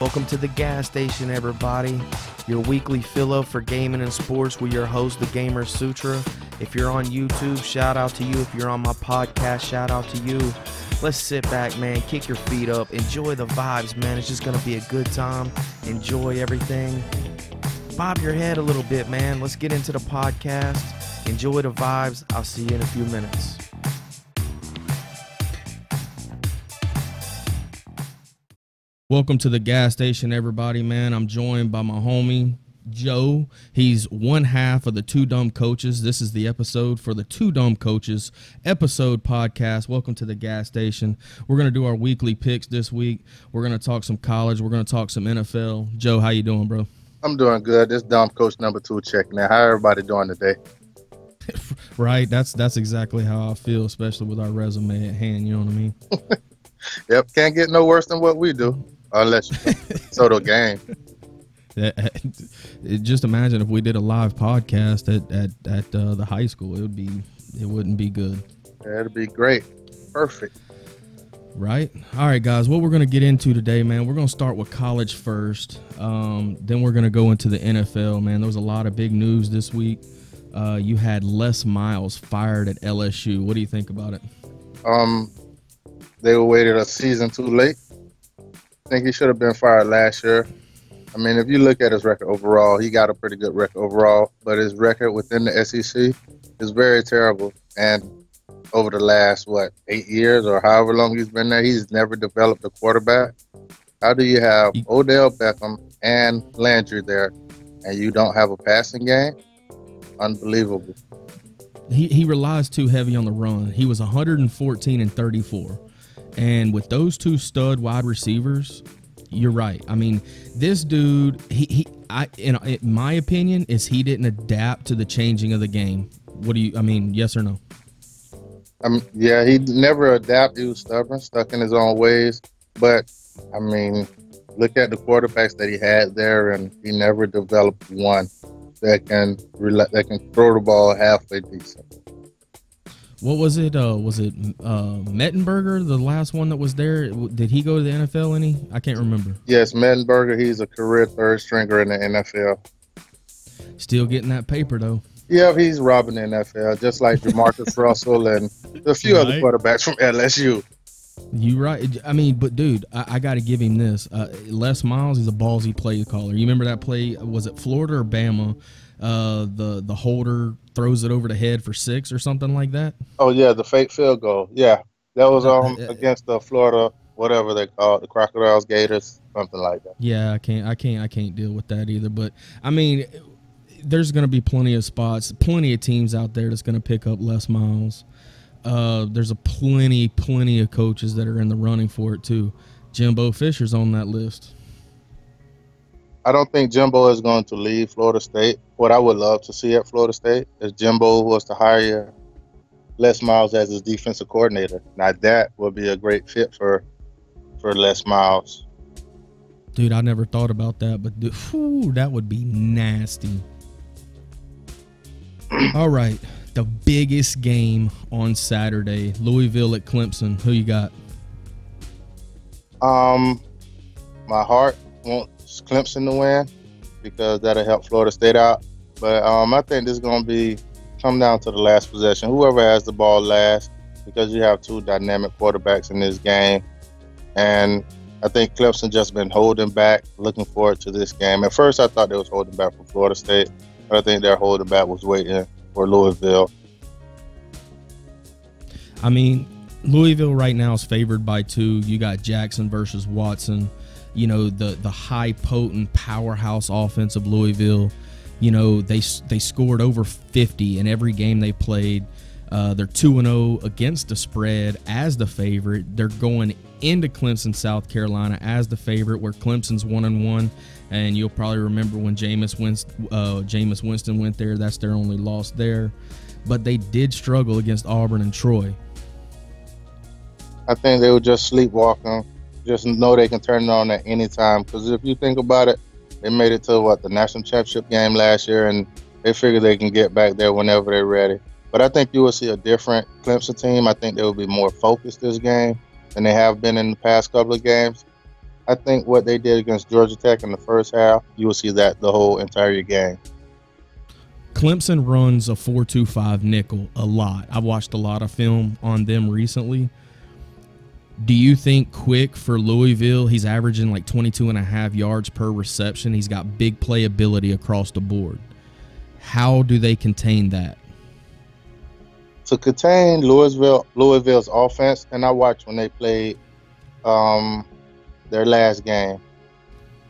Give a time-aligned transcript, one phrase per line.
[0.00, 2.00] Welcome to the gas station, everybody.
[2.46, 6.16] Your weekly fill up for gaming and sports with your host, the Gamer Sutra.
[6.58, 8.40] If you're on YouTube, shout out to you.
[8.40, 10.38] If you're on my podcast, shout out to you.
[11.02, 12.00] Let's sit back, man.
[12.02, 12.94] Kick your feet up.
[12.94, 14.16] Enjoy the vibes, man.
[14.16, 15.50] It's just going to be a good time.
[15.84, 17.02] Enjoy everything.
[17.96, 19.40] Bob your head a little bit, man.
[19.40, 21.26] Let's get into the podcast.
[21.26, 22.24] Enjoy the vibes.
[22.34, 23.56] I'll see you in a few minutes.
[29.08, 31.14] Welcome to the gas station, everybody, man.
[31.14, 32.58] I'm joined by my homie,
[32.90, 33.48] Joe.
[33.72, 36.02] He's one half of the Two Dumb Coaches.
[36.02, 38.30] This is the episode for the Two Dumb Coaches
[38.62, 39.88] episode podcast.
[39.88, 41.16] Welcome to the gas station.
[41.48, 43.20] We're gonna do our weekly picks this week.
[43.52, 44.60] We're gonna talk some college.
[44.60, 45.96] We're gonna talk some NFL.
[45.96, 46.86] Joe, how you doing, bro?
[47.22, 47.88] I'm doing good.
[47.88, 49.48] This dumb coach number two checking in.
[49.48, 50.54] How everybody doing today?
[51.96, 52.28] right.
[52.28, 55.46] That's that's exactly how I feel, especially with our resume at hand.
[55.46, 55.94] You know what I mean?
[57.08, 57.32] yep.
[57.34, 59.72] Can't get no worse than what we do, unless you
[60.14, 60.80] total game.
[63.02, 66.76] just imagine if we did a live podcast at at, at uh, the high school,
[66.76, 67.10] it would be
[67.60, 68.42] it wouldn't be good.
[68.84, 69.64] It'd be great,
[70.12, 70.58] perfect.
[71.56, 71.90] Right.
[72.18, 72.68] All right, guys.
[72.68, 74.06] What we're gonna get into today, man.
[74.06, 75.80] We're gonna start with college first.
[75.98, 78.22] Um, then we're gonna go into the NFL.
[78.22, 80.00] Man, there was a lot of big news this week.
[80.54, 83.42] Uh, you had Les Miles fired at LSU.
[83.42, 84.22] What do you think about it?
[84.84, 85.32] Um,
[86.20, 87.76] they waited a season too late.
[88.38, 90.46] I think he should have been fired last year.
[91.14, 93.80] I mean, if you look at his record overall, he got a pretty good record
[93.80, 96.14] overall, but his record within the SEC
[96.60, 97.54] is very terrible.
[97.78, 98.25] And
[98.72, 102.64] over the last what eight years or however long he's been there, he's never developed
[102.64, 103.34] a quarterback.
[104.02, 107.32] How do you have Odell Beckham and Landry there,
[107.84, 109.34] and you don't have a passing game?
[110.20, 110.94] Unbelievable.
[111.90, 113.72] He he relies too heavy on the run.
[113.72, 115.80] He was 114 and 34,
[116.36, 118.82] and with those two stud wide receivers,
[119.30, 119.84] you're right.
[119.88, 120.20] I mean,
[120.54, 125.04] this dude, he, he I in, in my opinion, is he didn't adapt to the
[125.04, 126.10] changing of the game.
[126.26, 126.76] What do you?
[126.76, 127.60] I mean, yes or no?
[128.84, 130.62] Um, yeah, he never adapted.
[130.62, 132.42] He was stubborn, stuck in his own ways.
[132.74, 133.10] But
[133.54, 134.06] I mean,
[134.56, 138.28] look at the quarterbacks that he had there, and he never developed one
[138.82, 139.36] that can
[139.92, 141.84] that can throw the ball halfway decent.
[143.20, 143.74] What was it?
[143.74, 147.08] Uh, was it uh, Mettenberger, the last one that was there?
[147.08, 148.56] Did he go to the NFL any?
[148.72, 149.34] I can't remember.
[149.46, 150.38] Yes, Mettenberger.
[150.38, 152.58] He's a career third stringer in the NFL.
[153.78, 155.02] Still getting that paper though.
[155.28, 158.50] Yeah, he's robbing the NFL, just like JaMarcus Russell and
[158.86, 159.20] a few right.
[159.22, 160.64] other quarterbacks from LSU.
[161.32, 161.84] You right.
[162.04, 164.06] I mean, but dude, I, I got to give him this.
[164.12, 166.34] Uh, Les Miles is a ballsy play caller.
[166.34, 167.16] You remember that play?
[167.16, 168.60] Was it Florida or Bama?
[169.00, 172.94] Uh, the the holder throws it over the head for six or something like that.
[173.18, 174.48] Oh yeah, the fake field goal.
[174.52, 174.82] Yeah,
[175.16, 179.20] that was uh, um uh, against the Florida whatever they call it, the Crocodiles, Gators,
[179.34, 179.94] something like that.
[179.98, 182.08] Yeah, I can't, I can't, I can't deal with that either.
[182.08, 182.32] But
[182.62, 183.06] I mean,
[183.84, 186.80] there's going to be plenty of spots, plenty of teams out there that's going to
[186.80, 188.04] pick up Les Miles.
[188.64, 192.52] Uh, there's a plenty, plenty of coaches that are in the running for it too.
[192.92, 194.54] Jimbo Fisher's on that list.
[196.24, 198.58] I don't think Jimbo is going to leave Florida State.
[198.76, 202.12] What I would love to see at Florida State is Jimbo was to hire
[202.98, 204.82] Les Miles as his defensive coordinator.
[204.96, 206.82] Now that would be a great fit for
[207.60, 208.66] for Les Miles.
[209.74, 213.42] Dude, I never thought about that, but dude, whew, that would be nasty.
[215.74, 216.18] All right,
[216.54, 220.40] the biggest game on Saturday, Louisville at Clemson.
[220.40, 220.92] Who you got?
[222.82, 223.40] Um,
[224.26, 226.48] my heart wants Clemson to win
[227.02, 228.64] because that'll help Florida State out.
[229.00, 230.58] But um, I think this is going to be
[231.00, 232.30] come down to the last possession.
[232.30, 233.70] Whoever has the ball last,
[234.04, 236.64] because you have two dynamic quarterbacks in this game,
[237.36, 237.84] and
[238.22, 241.44] I think Clemson just been holding back, looking forward to this game.
[241.44, 243.50] At first, I thought they was holding back for Florida State,
[243.90, 246.50] I think their holding back was waiting for Louisville.
[249.02, 249.46] I mean,
[249.84, 251.78] Louisville right now is favored by two.
[251.80, 253.70] You got Jackson versus Watson.
[254.14, 257.90] You know the the high potent powerhouse offense of Louisville.
[258.40, 262.06] You know they they scored over 50 in every game they played.
[262.52, 265.96] Uh, they're 2 0 against the spread as the favorite.
[265.96, 270.50] They're going into Clemson, South Carolina as the favorite, where Clemson's 1 and 1.
[270.90, 272.54] And you'll probably remember when Jameis
[273.10, 274.56] uh, Jameis Winston went there.
[274.56, 275.92] That's their only loss there.
[276.46, 278.72] But they did struggle against Auburn and Troy.
[280.68, 282.24] I think they were just sleepwalking.
[282.64, 284.62] Just know they can turn it on at any time.
[284.62, 285.80] Because if you think about it,
[286.22, 288.86] They made it to what the national championship game last year, and
[289.22, 291.38] they figure they can get back there whenever they're ready.
[291.70, 293.86] But I think you will see a different Clemson team.
[293.86, 295.78] I think they will be more focused this game
[296.10, 298.04] than they have been in the past couple of games.
[298.68, 301.70] I think what they did against Georgia Tech in the first half, you will see
[301.72, 303.18] that the whole entire game.
[304.54, 307.46] Clemson runs a 4-2-5 nickel a lot.
[307.52, 309.90] I've watched a lot of film on them recently.
[311.24, 315.50] Do you think quick for Louisville, he's averaging like 22 and a half yards per
[315.50, 316.14] reception.
[316.14, 318.38] He's got big playability across the board.
[319.20, 320.78] How do they contain that?
[322.46, 326.38] To contain Louisville Louisville's offense, and I watched when they played
[327.04, 327.66] um,
[328.30, 329.20] their last game.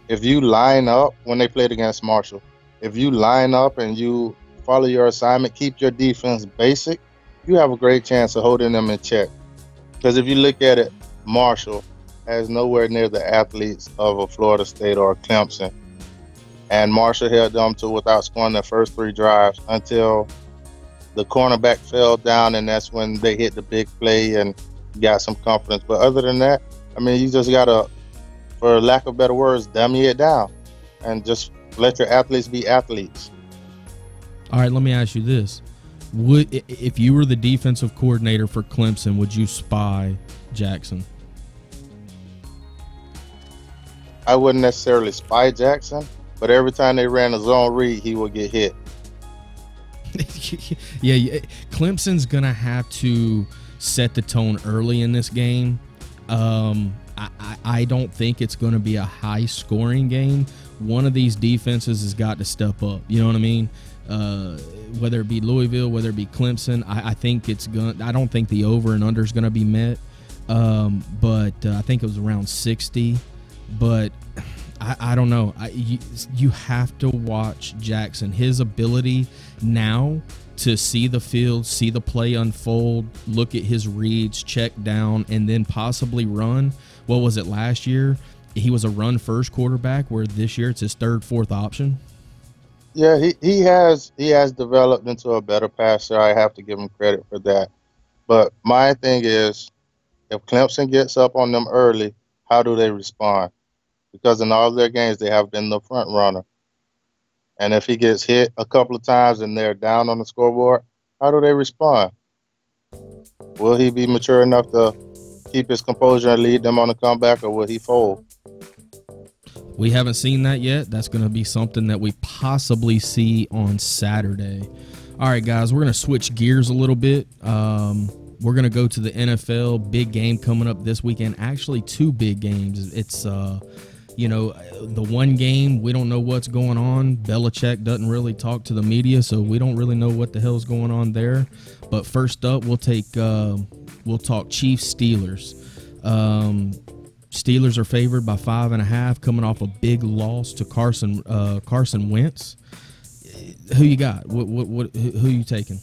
[0.08, 2.42] If you line up when they played against Marshall,
[2.80, 7.00] if you line up and you follow your assignment, keep your defense basic,
[7.46, 9.28] you have a great chance of holding them in check.
[9.94, 10.92] Because if you look at it,
[11.24, 11.82] Marshall
[12.26, 15.72] has nowhere near the athletes of a Florida State or Clemson.
[16.70, 20.28] And Marshall held them to without scoring their first three drives until
[21.16, 24.54] the cornerback fell down, and that's when they hit the big play and
[25.00, 25.82] got some confidence.
[25.86, 26.62] But other than that,
[26.96, 27.88] I mean, you just gotta,
[28.60, 30.52] for lack of better words, dummy it down,
[31.04, 33.30] and just let your athletes be athletes.
[34.52, 35.62] All right, let me ask you this:
[36.12, 40.16] Would if you were the defensive coordinator for Clemson, would you spy
[40.52, 41.04] Jackson?
[44.26, 46.06] I wouldn't necessarily spy Jackson,
[46.40, 48.74] but every time they ran a zone read, he would get hit.
[51.02, 51.40] yeah,
[51.70, 53.46] Clemson's gonna have to
[53.78, 55.78] set the tone early in this game.
[56.28, 60.46] Um, I, I, I don't think it's to be a high scoring game.
[60.78, 63.00] One of these defenses has got to step up.
[63.08, 63.70] You know what I mean?
[64.08, 64.58] Uh,
[64.98, 68.00] whether it be Louisville, whether it be Clemson, I, I think it's going.
[68.02, 69.98] I don't think the over and under is going to be met.
[70.48, 73.16] Um, but uh, I think it was around 60.
[73.78, 74.12] But
[74.80, 75.54] I, I don't know.
[75.58, 75.98] I, you,
[76.34, 78.32] you have to watch Jackson.
[78.32, 79.26] His ability
[79.62, 80.20] now
[80.58, 85.48] to see the field, see the play unfold, look at his reads, check down, and
[85.48, 86.72] then possibly run.
[87.06, 88.16] What was it last year?
[88.54, 91.98] He was a run first quarterback, where this year it's his third, fourth option.
[92.94, 96.18] Yeah, he, he has he has developed into a better passer.
[96.18, 97.68] I have to give him credit for that.
[98.26, 99.70] But my thing is,
[100.30, 102.14] if Clemson gets up on them early,
[102.48, 103.52] how do they respond?
[104.12, 106.44] Because in all their games, they have been the front runner.
[107.58, 110.82] And if he gets hit a couple of times and they're down on the scoreboard,
[111.20, 112.12] how do they respond?
[113.58, 114.94] Will he be mature enough to
[115.52, 118.24] keep his composure and lead them on a comeback, or will he fold?
[119.76, 120.90] We haven't seen that yet.
[120.90, 124.68] That's going to be something that we possibly see on Saturday.
[125.18, 127.26] All right, guys, we're going to switch gears a little bit.
[127.42, 128.10] Um,
[128.40, 129.90] we're going to go to the NFL.
[129.90, 131.36] Big game coming up this weekend.
[131.38, 132.92] Actually, two big games.
[132.94, 133.60] It's uh,
[134.16, 137.16] you know, the one game we don't know what's going on.
[137.18, 140.64] Belichick doesn't really talk to the media, so we don't really know what the hell's
[140.64, 141.46] going on there.
[141.90, 143.56] But first up, we'll take uh,
[144.04, 145.54] we'll talk Chiefs Steelers.
[146.04, 146.72] Um,
[147.30, 151.22] Steelers are favored by five and a half, coming off a big loss to Carson
[151.26, 152.56] uh, Carson Wentz.
[153.76, 154.26] Who you got?
[154.26, 155.78] What what, what who you taking?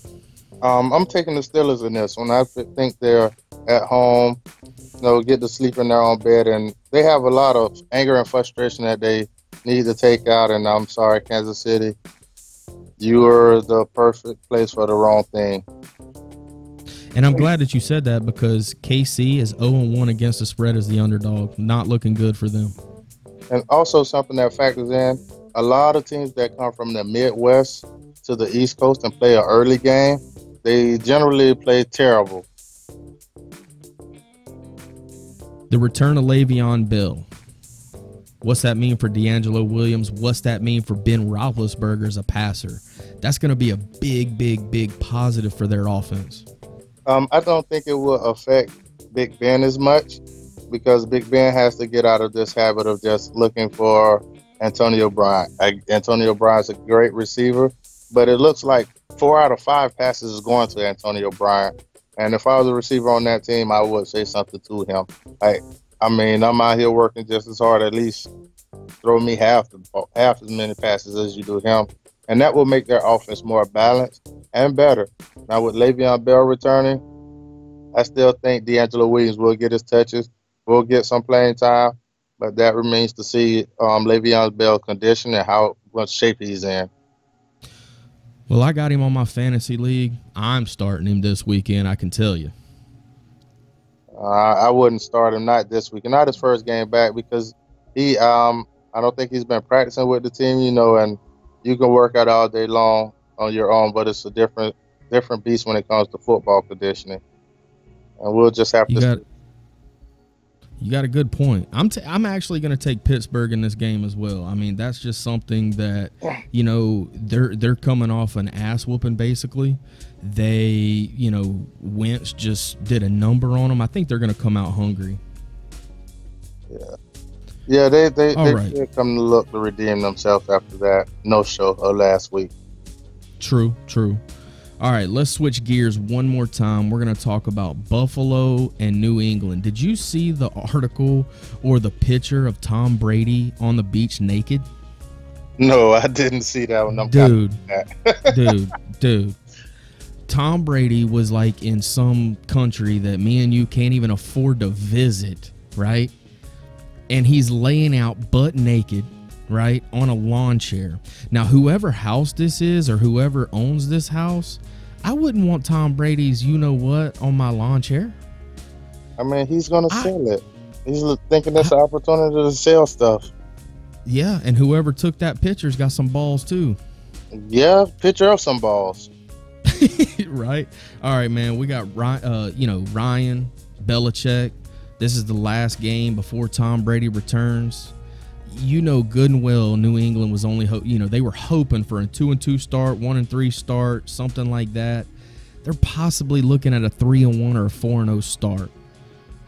[0.64, 2.32] Um, I'm taking the Steelers in this one.
[2.32, 3.32] I think they're
[3.68, 7.30] at home you know, get to sleep in their own bed, and they have a
[7.30, 9.28] lot of anger and frustration that they
[9.66, 10.50] need to take out.
[10.50, 11.96] And I'm sorry, Kansas City,
[12.98, 15.66] you are the perfect place for the wrong thing.
[17.16, 20.78] And I'm glad that you said that because KC is 0 1 against the spread
[20.78, 21.60] as the underdog.
[21.60, 22.74] Not looking good for them.
[23.52, 25.20] And also, something that factors in
[25.56, 27.86] a lot of teams that come from the Midwest
[28.24, 30.18] to the East Coast and play an early game,
[30.64, 32.46] they generally play terrible.
[35.70, 37.26] The return of Le'Veon Bell.
[38.42, 40.12] What's that mean for DeAngelo Williams?
[40.12, 42.82] What's that mean for Ben Roethlisberger as a passer?
[43.22, 46.46] That's going to be a big, big, big positive for their offense.
[47.06, 48.72] Um, I don't think it will affect
[49.14, 50.20] Big Ben as much
[50.70, 54.26] because Big Ben has to get out of this habit of just looking for
[54.62, 55.48] Antonio Brown.
[55.90, 57.72] Antonio Brown is a great receiver,
[58.12, 58.88] but it looks like
[59.24, 61.72] four out of five passes is going to Antonio Brown.
[62.18, 65.06] And if I was a receiver on that team, I would say something to him.
[65.40, 65.62] Like,
[66.02, 67.82] I mean, I'm out here working just as hard.
[67.82, 68.28] At least
[69.02, 69.80] throw me half the
[70.14, 71.88] half as many passes as you do him,
[72.28, 75.08] and that will make their offense more balanced and better.
[75.48, 77.00] Now with Le'Veon Bell returning,
[77.96, 80.30] I still think DeAngelo Williams will get his touches,
[80.66, 81.94] will get some playing time,
[82.40, 86.90] but that remains to see um, Le'Veon Bell condition and how much shape he's in.
[88.50, 90.14] Well, I got him on my fantasy league.
[90.36, 91.88] I'm starting him this weekend.
[91.88, 92.52] I can tell you.
[94.16, 97.54] Uh, I wouldn't start him not this week, not his first game back because
[97.96, 101.18] he um I don't think he's been practicing with the team, you know, and
[101.64, 104.76] you can work out all day long on your own, but it's a different
[105.12, 107.22] different beast when it comes to football conditioning.
[108.20, 109.18] And we'll just have You to got
[110.80, 111.68] you got a good point.
[111.72, 114.44] I'm t- I'm actually going to take Pittsburgh in this game as well.
[114.44, 116.12] I mean, that's just something that
[116.52, 119.78] you know they're they're coming off an ass whooping basically.
[120.22, 123.82] They you know Wentz just did a number on them.
[123.82, 125.20] I think they're going to come out hungry.
[126.70, 126.78] Yeah,
[127.68, 127.90] yeah.
[127.90, 128.92] they they, All they right.
[128.96, 132.52] come to look to redeem themselves after that no show of uh, last week.
[133.40, 134.18] True, true.
[134.82, 136.90] All right, let's switch gears one more time.
[136.90, 139.64] We're going to talk about Buffalo and New England.
[139.64, 141.26] Did you see the article
[141.62, 144.62] or the picture of Tom Brady on the beach naked?
[145.58, 147.00] No, I didn't see that one.
[147.00, 147.56] I'm Dude,
[148.36, 149.36] dude, dude.
[150.28, 154.70] Tom Brady was like in some country that me and you can't even afford to
[154.70, 156.12] visit, right?
[157.10, 159.06] And he's laying out butt naked,
[159.50, 161.00] right, on a lawn chair.
[161.32, 164.60] Now, whoever house this is or whoever owns this house,
[165.04, 168.14] I wouldn't want Tom Brady's you know what on my lawn chair.
[169.20, 170.44] I mean, he's gonna I- sell it.
[170.86, 173.32] He's thinking that's an opportunity to sell stuff.
[174.06, 176.76] Yeah, and whoever took that picture's got some balls too.
[177.48, 179.10] Yeah, picture of some balls.
[180.28, 180.68] right?
[181.02, 181.58] All right, man.
[181.58, 183.50] We got Ryan, uh, you know, Ryan
[183.86, 184.52] Belichick.
[185.00, 187.94] This is the last game before Tom Brady returns.
[188.58, 191.84] You know good and well New England was only ho- you know, they were hoping
[191.84, 195.06] for a 2 and 2 start, 1 and 3 start, something like that.
[195.64, 198.72] They're possibly looking at a 3 and 1 or a 4 and 0 start.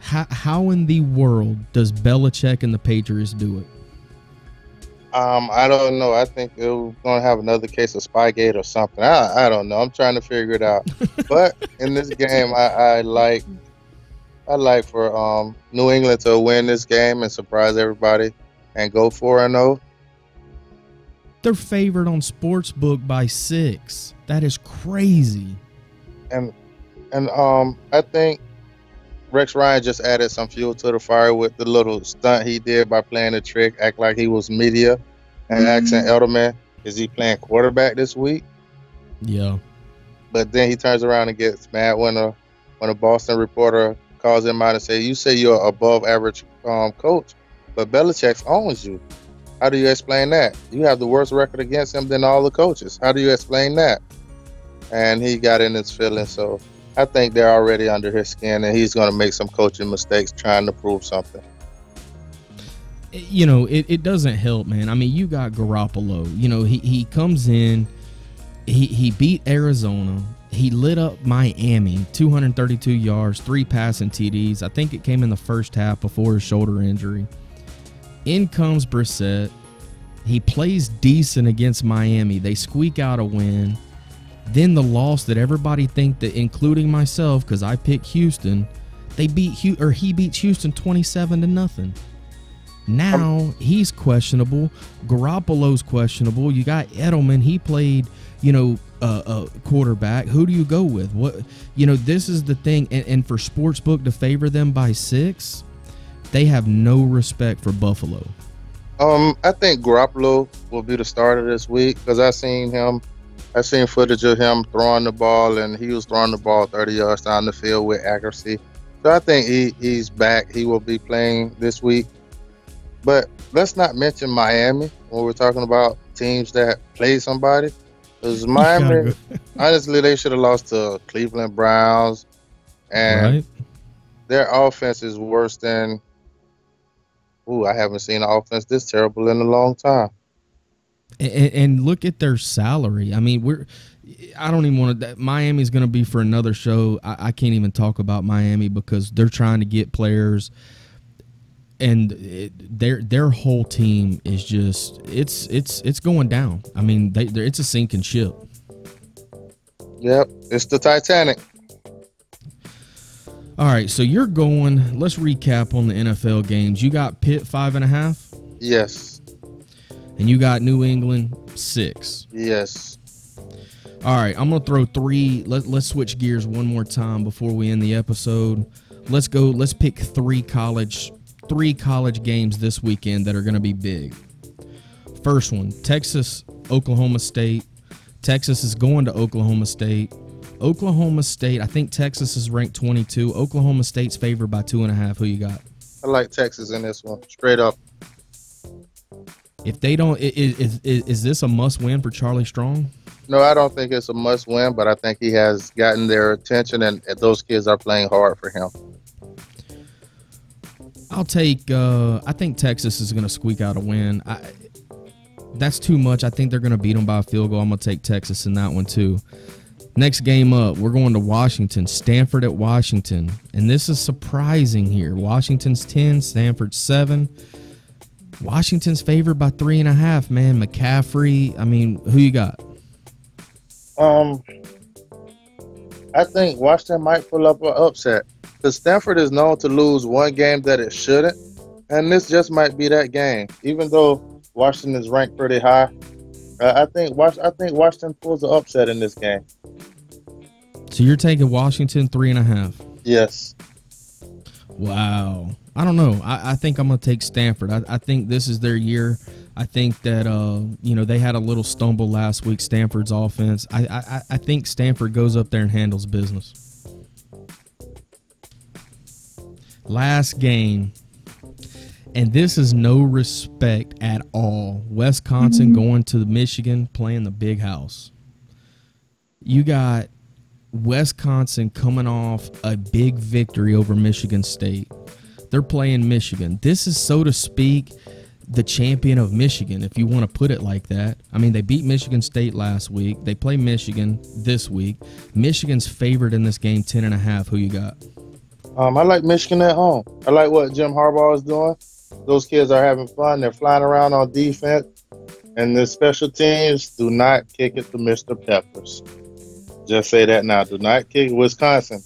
[0.00, 3.66] How, how in the world does Belichick and the Patriots do it?
[5.16, 6.12] Um, I don't know.
[6.12, 9.02] I think we're gonna have another case of Spygate or something.
[9.02, 9.76] I, I don't know.
[9.76, 10.86] I'm trying to figure it out.
[11.28, 13.42] but in this game, I, I like
[14.46, 18.34] I like for um New England to win this game and surprise everybody
[18.76, 19.58] and go four and oh.
[19.58, 19.80] zero.
[21.42, 24.14] They're favored on Sportsbook by 6.
[24.26, 25.56] That is crazy.
[26.30, 26.52] And
[27.12, 28.40] and um I think
[29.30, 32.88] Rex Ryan just added some fuel to the fire with the little stunt he did
[32.88, 34.98] by playing the trick, act like he was media,
[35.48, 36.54] and asking Edelman,
[36.84, 38.44] "Is he playing quarterback this week?"
[39.20, 39.58] Yeah.
[40.32, 42.34] But then he turns around and gets mad when a
[42.78, 46.92] when a Boston reporter calls him out and say, "You say you're above average um,
[46.92, 47.34] coach,
[47.76, 49.00] but Belichick owns you.
[49.60, 50.56] How do you explain that?
[50.72, 52.98] You have the worst record against him than all the coaches.
[53.00, 54.02] How do you explain that?"
[54.92, 56.30] And he got in his feelings.
[56.30, 56.58] So
[56.96, 60.32] I think they're already under his skin, and he's going to make some coaching mistakes
[60.32, 61.42] trying to prove something.
[63.12, 64.88] you know, it, it doesn't help, man.
[64.88, 66.26] I mean, you got Garoppolo.
[66.38, 67.86] You know, he, he comes in,
[68.66, 70.22] he, he beat Arizona.
[70.50, 74.62] He lit up Miami, 232 yards, three passing TDs.
[74.62, 77.26] I think it came in the first half before his shoulder injury.
[78.26, 79.50] In comes Brissett.
[80.26, 82.38] He plays decent against Miami.
[82.40, 83.78] They squeak out a win.
[84.48, 88.66] Then the loss that everybody think that, including myself, because I picked Houston,
[89.14, 91.94] they beat Hu- or he beats Houston 27 to nothing.
[92.88, 94.70] Now he's questionable.
[95.06, 96.52] Garoppolo's questionable.
[96.52, 97.42] You got Edelman.
[97.42, 98.06] He played,
[98.42, 100.26] you know, uh, quarterback.
[100.26, 101.12] Who do you go with?
[101.12, 101.36] What,
[101.74, 102.88] you know, this is the thing.
[102.90, 105.64] And, and for Sportsbook to favor them by six,
[106.32, 108.26] they have no respect for Buffalo.
[108.98, 113.02] Um, I think Garoppolo will be the starter this week because I seen him.
[113.54, 116.92] I seen footage of him throwing the ball, and he was throwing the ball 30
[116.92, 118.58] yards down the field with accuracy.
[119.02, 120.52] So I think he, he's back.
[120.52, 122.06] He will be playing this week.
[123.04, 127.72] But let's not mention Miami when we're talking about teams that play somebody.
[128.20, 129.14] Because Miami,
[129.58, 132.26] honestly, they should have lost to Cleveland Browns,
[132.90, 133.44] and right?
[134.28, 136.00] their offense is worse than.
[137.50, 140.10] Ooh, I haven't seen an offense this terrible in a long time.
[141.20, 143.14] And, and look at their salary.
[143.14, 143.66] I mean, we're.
[144.38, 145.16] I don't even want to.
[145.16, 147.00] Miami's going to be for another show.
[147.02, 150.50] I, I can't even talk about Miami because they're trying to get players,
[151.80, 156.62] and it, their their whole team is just it's it's it's going down.
[156.76, 158.34] I mean, they they're- it's a sinking ship.
[160.00, 161.38] Yep, it's the Titanic.
[163.58, 164.98] All right, so you're going.
[164.98, 166.82] Let's recap on the NFL games.
[166.82, 168.22] You got Pitt five and a half,
[168.60, 169.22] Yes,
[170.18, 172.26] and you got New England six.
[172.32, 172.98] yes.
[174.04, 175.42] All right, I'm gonna throw three.
[175.46, 178.66] Let, let's switch gears one more time before we end the episode.
[179.08, 179.44] Let's go.
[179.44, 181.10] Let's pick three college,
[181.48, 184.14] three college games this weekend that are gonna be big.
[185.24, 187.64] First one, Texas, Oklahoma State.
[188.22, 190.12] Texas is going to Oklahoma State.
[190.60, 191.60] Oklahoma State.
[191.60, 193.34] I think Texas is ranked 22.
[193.34, 195.18] Oklahoma State's favored by two and a half.
[195.18, 195.60] Who you got?
[196.04, 197.76] I like Texas in this one, straight up.
[199.64, 202.88] If they don't, is, is, is this a must win for Charlie Strong?
[203.28, 206.32] No, I don't think it's a must win, but I think he has gotten their
[206.32, 208.70] attention, and, and those kids are playing hard for him.
[211.10, 211.70] I'll take.
[211.70, 214.22] Uh, I think Texas is going to squeak out a win.
[214.26, 214.40] I,
[215.54, 216.24] that's too much.
[216.24, 217.60] I think they're going to beat them by a field goal.
[217.60, 219.18] I'm going to take Texas in that one too.
[219.98, 221.86] Next game up, we're going to Washington.
[221.86, 225.14] Stanford at Washington, and this is surprising here.
[225.14, 227.34] Washington's ten, Stanford seven.
[228.42, 230.30] Washington's favored by three and a half.
[230.30, 231.58] Man, McCaffrey.
[231.58, 232.60] I mean, who you got?
[233.96, 234.42] Um,
[236.14, 240.34] I think Washington might pull up an upset because Stanford is known to lose one
[240.34, 241.36] game that it shouldn't,
[241.88, 243.48] and this just might be that game.
[243.62, 245.88] Even though Washington is ranked pretty high,
[246.60, 249.44] uh, I think I think Washington pulls an upset in this game.
[250.96, 252.74] So you're taking Washington three and a half.
[253.04, 253.54] Yes.
[254.66, 255.50] Wow.
[255.74, 256.18] I don't know.
[256.24, 257.70] I, I think I'm going to take Stanford.
[257.70, 259.18] I, I think this is their year.
[259.58, 262.62] I think that uh, you know they had a little stumble last week.
[262.62, 263.66] Stanford's offense.
[263.70, 266.86] I, I I think Stanford goes up there and handles business.
[269.84, 270.94] Last game,
[272.14, 274.82] and this is no respect at all.
[274.88, 278.12] Wisconsin going to Michigan playing the big house.
[279.42, 280.08] You got
[280.72, 284.90] Wisconsin coming off a big victory over Michigan State.
[285.50, 286.58] They're playing Michigan.
[286.62, 287.92] This is, so to speak,
[288.48, 291.18] the champion of Michigan, if you want to put it like that.
[291.32, 293.16] I mean, they beat Michigan State last week.
[293.24, 294.96] They play Michigan this week.
[295.34, 297.48] Michigan's favored in this game, 10 and a half.
[297.48, 297.96] Who you got?
[298.76, 300.04] Um, I like Michigan at home.
[300.26, 301.76] I like what Jim Harbaugh is doing.
[302.26, 303.40] Those kids are having fun.
[303.40, 305.04] They're flying around on defense,
[305.56, 308.36] and the special teams do not kick it to Mr.
[308.46, 309.02] Peppers.
[309.86, 310.64] Just say that now.
[310.64, 312.02] Do not kick Wisconsin.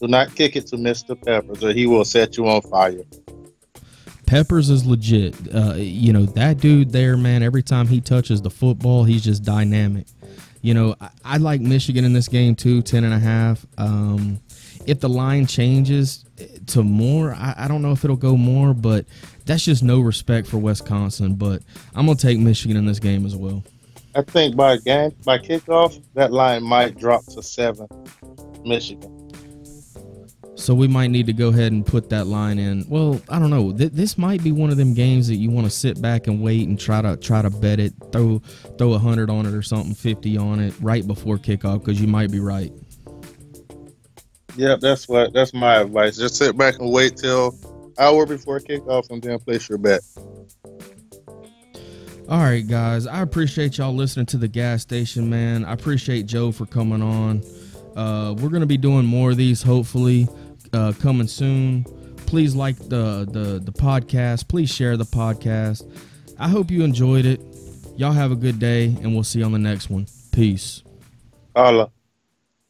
[0.00, 1.20] Do not kick it to Mr.
[1.20, 3.04] Peppers, or he will set you on fire.
[4.26, 5.34] Peppers is legit.
[5.54, 9.42] Uh, you know, that dude there, man, every time he touches the football, he's just
[9.42, 10.06] dynamic.
[10.60, 13.66] You know, I, I like Michigan in this game too, 10 and a half.
[13.78, 14.40] Um,
[14.86, 16.24] if the line changes
[16.68, 19.06] to more, I, I don't know if it'll go more, but
[19.46, 21.34] that's just no respect for Wisconsin.
[21.34, 21.62] But
[21.94, 23.64] I'm going to take Michigan in this game as well.
[24.14, 27.86] I think by game by kickoff, that line might drop to seven.
[28.64, 29.14] Michigan.
[30.56, 32.84] So we might need to go ahead and put that line in.
[32.88, 33.72] Well, I don't know.
[33.72, 36.42] Th- this might be one of them games that you want to sit back and
[36.42, 38.40] wait and try to try to bet it, throw
[38.76, 42.08] throw a hundred on it or something, fifty on it right before kickoff because you
[42.08, 42.72] might be right.
[44.56, 46.16] Yep, that's what that's my advice.
[46.16, 47.56] Just sit back and wait till
[47.96, 50.00] hour before kickoff and then place your bet.
[52.28, 53.06] All right, guys.
[53.06, 55.64] I appreciate y'all listening to the gas station, man.
[55.64, 57.42] I appreciate Joe for coming on.
[57.96, 60.28] Uh, we're gonna be doing more of these, hopefully,
[60.74, 61.84] uh, coming soon.
[62.26, 64.46] Please like the the the podcast.
[64.46, 65.90] Please share the podcast.
[66.38, 67.40] I hope you enjoyed it.
[67.96, 70.06] Y'all have a good day, and we'll see you on the next one.
[70.30, 70.82] Peace.
[71.56, 71.90] Holla.